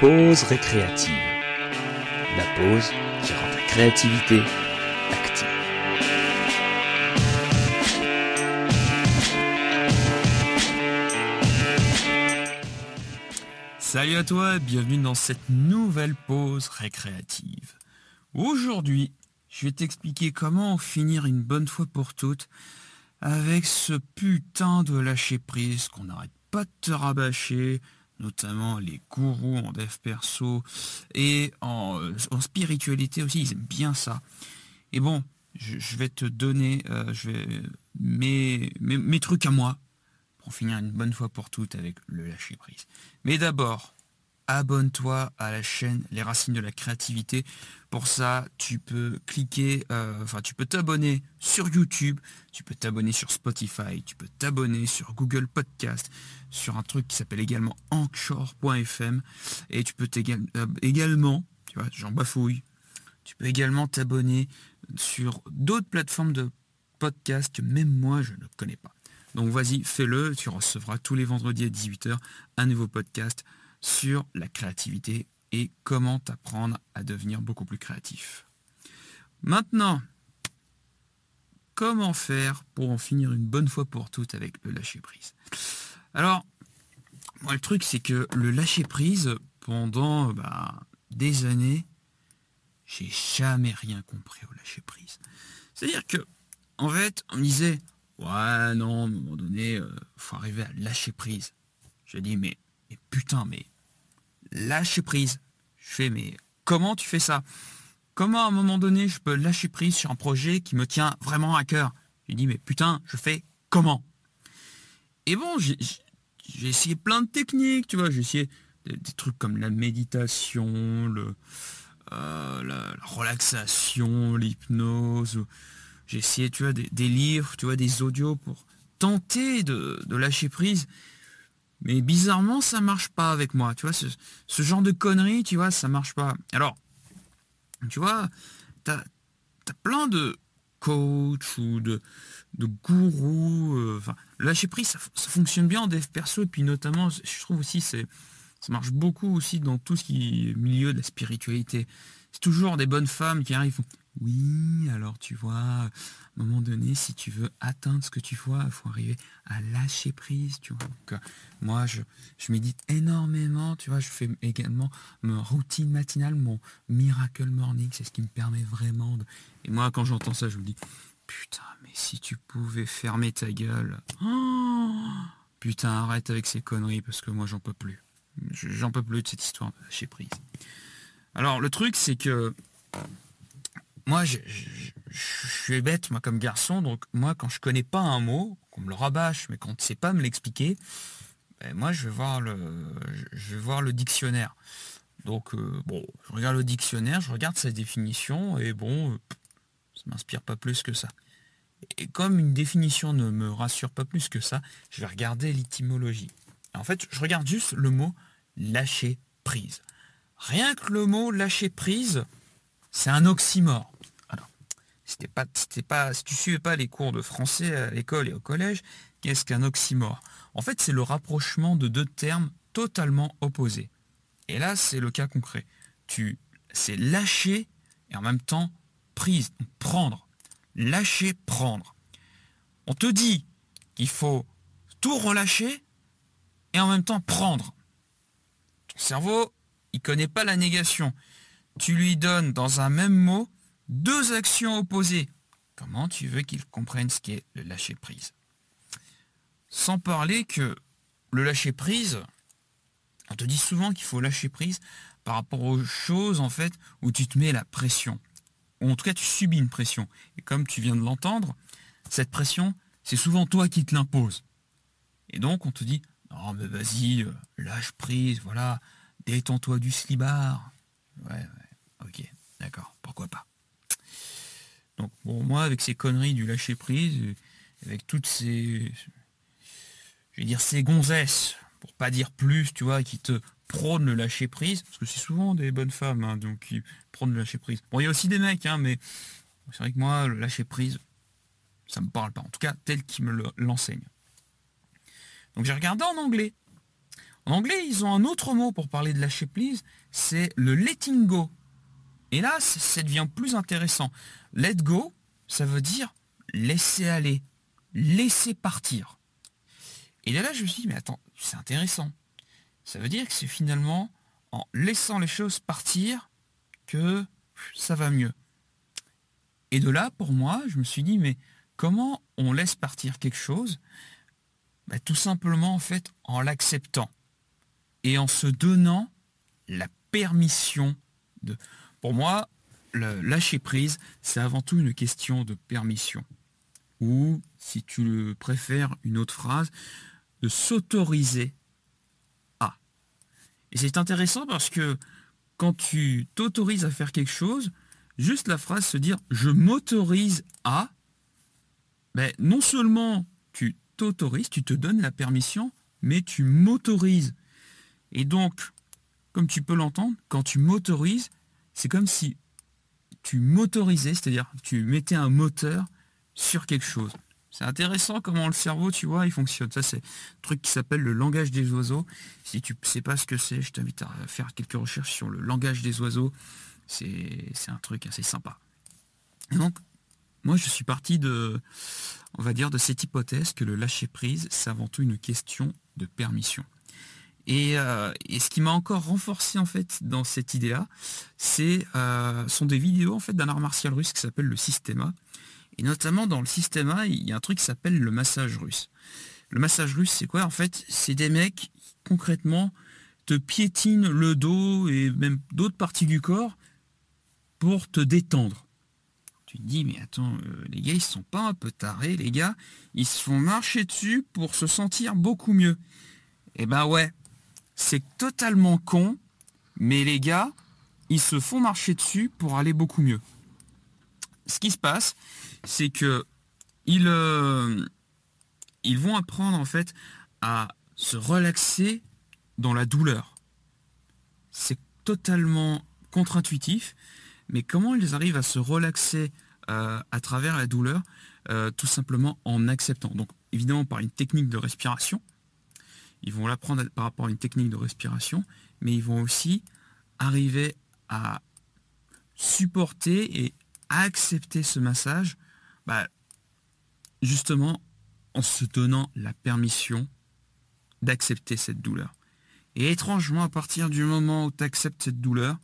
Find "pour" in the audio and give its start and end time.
21.86-22.14, 40.38-40.54, 41.28-41.50, 47.90-48.06, 82.74-82.90, 83.84-84.10, 128.36-128.66, 275.22-275.44, 281.80-281.92, 298.70-298.88, 320.18-320.30, 332.00-332.14, 407.58-407.86, 414.34-414.54, 422.28-422.58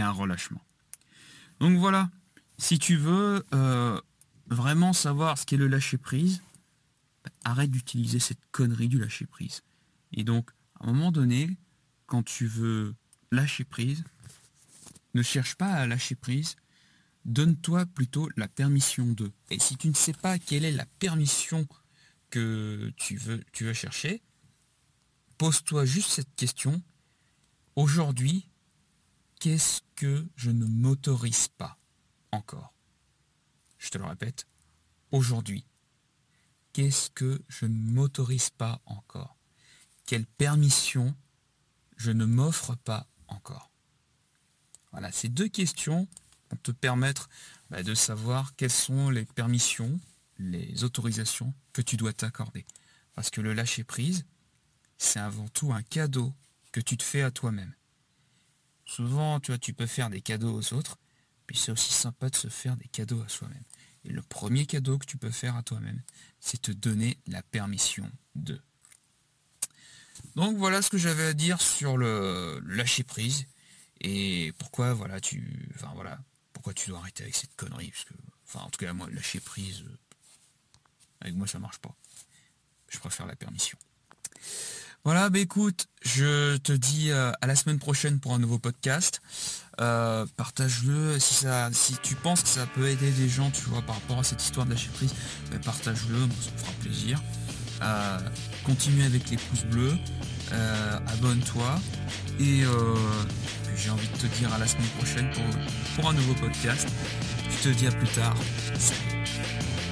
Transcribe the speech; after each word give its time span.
un 0.00 0.10
relâchement. 0.10 0.60
Donc 1.60 1.78
voilà, 1.78 2.10
si 2.58 2.78
tu 2.78 2.96
veux 2.96 3.44
euh, 3.52 4.00
vraiment 4.46 4.92
savoir 4.92 5.38
ce 5.38 5.46
qu'est 5.46 5.56
le 5.56 5.68
lâcher 5.68 5.98
prise, 5.98 6.42
arrête 7.44 7.70
d'utiliser 7.70 8.18
cette 8.18 8.44
connerie 8.50 8.88
du 8.88 8.98
lâcher 8.98 9.26
prise. 9.26 9.62
Et 10.12 10.24
donc, 10.24 10.50
à 10.80 10.84
un 10.84 10.92
moment 10.92 11.12
donné, 11.12 11.56
quand 12.06 12.22
tu 12.22 12.46
veux 12.46 12.94
lâcher 13.30 13.64
prise, 13.64 14.04
ne 15.14 15.22
cherche 15.22 15.54
pas 15.54 15.72
à 15.72 15.86
lâcher 15.86 16.14
prise, 16.14 16.56
donne-toi 17.24 17.86
plutôt 17.86 18.28
la 18.36 18.48
permission 18.48 19.06
de. 19.06 19.30
Et 19.50 19.58
si 19.58 19.76
tu 19.76 19.88
ne 19.88 19.94
sais 19.94 20.12
pas 20.12 20.38
quelle 20.38 20.64
est 20.64 20.72
la 20.72 20.86
permission 20.98 21.66
que 22.30 22.92
tu 22.96 23.16
veux, 23.16 23.42
tu 23.52 23.64
veux 23.64 23.72
chercher, 23.72 24.22
pose-toi 25.38 25.84
juste 25.84 26.10
cette 26.10 26.34
question. 26.36 26.82
Aujourd'hui, 27.76 28.48
qu'est-ce 29.44 29.82
que 29.94 30.26
je 30.36 30.50
ne 30.50 30.64
m'autorise 30.64 31.48
pas 31.48 31.76
encore? 32.32 32.72
Je 33.76 33.90
te 33.90 33.98
le 33.98 34.06
répète, 34.06 34.46
aujourd'hui, 35.10 35.66
qu'est-ce 36.72 37.10
que 37.10 37.42
je 37.48 37.66
ne 37.66 37.76
m'autorise 37.92 38.48
pas 38.48 38.80
encore? 38.86 39.36
Quelle 40.06 40.24
permission 40.24 41.14
je 41.98 42.10
ne 42.10 42.24
m'offre 42.24 42.74
pas 42.74 43.06
encore? 43.28 43.70
Voilà, 44.92 45.12
ces 45.12 45.28
deux 45.28 45.48
questions 45.48 46.08
vont 46.48 46.58
te 46.62 46.70
permettre 46.70 47.28
bah, 47.68 47.82
de 47.82 47.94
savoir 47.94 48.56
quelles 48.56 48.70
sont 48.70 49.10
les 49.10 49.26
permissions, 49.26 50.00
les 50.38 50.84
autorisations 50.84 51.52
que 51.74 51.82
tu 51.82 51.98
dois 51.98 52.14
t'accorder. 52.14 52.64
Parce 53.14 53.28
que 53.28 53.42
le 53.42 53.52
lâcher-prise, 53.52 54.24
c'est 54.96 55.20
avant 55.20 55.48
tout 55.48 55.70
un 55.74 55.82
cadeau 55.82 56.32
que 56.72 56.80
tu 56.80 56.96
te 56.96 57.02
fais 57.02 57.20
à 57.20 57.30
toi-même. 57.30 57.74
Souvent, 58.86 59.40
tu 59.40 59.50
vois, 59.50 59.58
tu 59.58 59.72
peux 59.72 59.86
faire 59.86 60.10
des 60.10 60.20
cadeaux 60.20 60.52
aux 60.52 60.74
autres, 60.74 60.98
puis 61.46 61.56
c'est 61.56 61.72
aussi 61.72 61.92
sympa 61.92 62.30
de 62.30 62.36
se 62.36 62.48
faire 62.48 62.76
des 62.76 62.88
cadeaux 62.88 63.22
à 63.22 63.28
soi-même. 63.28 63.62
Et 64.04 64.10
le 64.10 64.22
premier 64.22 64.66
cadeau 64.66 64.98
que 64.98 65.06
tu 65.06 65.16
peux 65.16 65.30
faire 65.30 65.56
à 65.56 65.62
toi-même, 65.62 66.02
c'est 66.40 66.60
te 66.60 66.72
donner 66.72 67.18
la 67.26 67.42
permission 67.42 68.10
de. 68.34 68.60
Donc 70.36 70.56
voilà 70.56 70.82
ce 70.82 70.90
que 70.90 70.98
j'avais 70.98 71.26
à 71.26 71.32
dire 71.32 71.60
sur 71.60 71.96
le 71.96 72.60
lâcher 72.66 73.02
prise 73.02 73.46
et 74.00 74.52
pourquoi 74.58 74.92
voilà 74.92 75.20
tu 75.20 75.70
enfin 75.74 75.90
voilà 75.94 76.18
pourquoi 76.52 76.74
tu 76.74 76.90
dois 76.90 76.98
arrêter 76.98 77.22
avec 77.22 77.34
cette 77.34 77.54
connerie 77.56 77.90
parce 77.90 78.04
que 78.04 78.14
enfin 78.46 78.60
en 78.60 78.70
tout 78.70 78.78
cas 78.78 78.92
moi 78.92 79.08
lâcher 79.10 79.40
prise 79.40 79.82
euh, 79.82 79.98
avec 81.20 81.34
moi 81.34 81.46
ça 81.46 81.58
marche 81.58 81.78
pas. 81.78 81.94
Je 82.88 82.98
préfère 82.98 83.26
la 83.26 83.36
permission. 83.36 83.78
Voilà, 85.04 85.28
bah 85.28 85.38
écoute, 85.38 85.88
je 86.00 86.56
te 86.56 86.72
dis 86.72 87.10
euh, 87.10 87.30
à 87.42 87.46
la 87.46 87.56
semaine 87.56 87.78
prochaine 87.78 88.20
pour 88.20 88.32
un 88.32 88.38
nouveau 88.38 88.58
podcast. 88.58 89.20
Euh, 89.78 90.24
partage-le 90.38 91.18
si 91.18 91.34
ça 91.34 91.68
si 91.72 91.94
tu 92.02 92.14
penses 92.14 92.42
que 92.42 92.48
ça 92.48 92.64
peut 92.74 92.88
aider 92.88 93.10
des 93.10 93.28
gens, 93.28 93.50
tu 93.50 93.68
vois, 93.68 93.82
par 93.82 93.96
rapport 93.96 94.20
à 94.20 94.22
cette 94.22 94.42
histoire 94.42 94.64
de 94.64 94.70
lâcher 94.70 94.88
prise, 94.94 95.14
bah, 95.50 95.58
partage-le, 95.62 96.20
ça 96.20 96.50
me 96.52 96.58
fera 96.58 96.72
plaisir. 96.80 97.22
Euh, 97.82 98.18
continue 98.64 99.04
avec 99.04 99.28
les 99.28 99.36
pouces 99.36 99.64
bleus, 99.64 99.98
abonne-toi 101.08 101.78
et 102.40 102.62
j'ai 103.76 103.90
envie 103.90 104.08
de 104.08 104.16
te 104.16 104.26
dire 104.38 104.54
à 104.54 104.58
la 104.58 104.66
semaine 104.66 104.88
prochaine 104.96 105.30
pour, 105.32 105.44
pour 105.96 106.10
un 106.10 106.14
nouveau 106.14 106.34
podcast. 106.34 106.88
Je 107.50 107.68
te 107.68 107.74
dis 107.76 107.86
à 107.86 107.92
plus 107.92 108.08
tard. 108.08 108.36
Salut. 108.78 109.83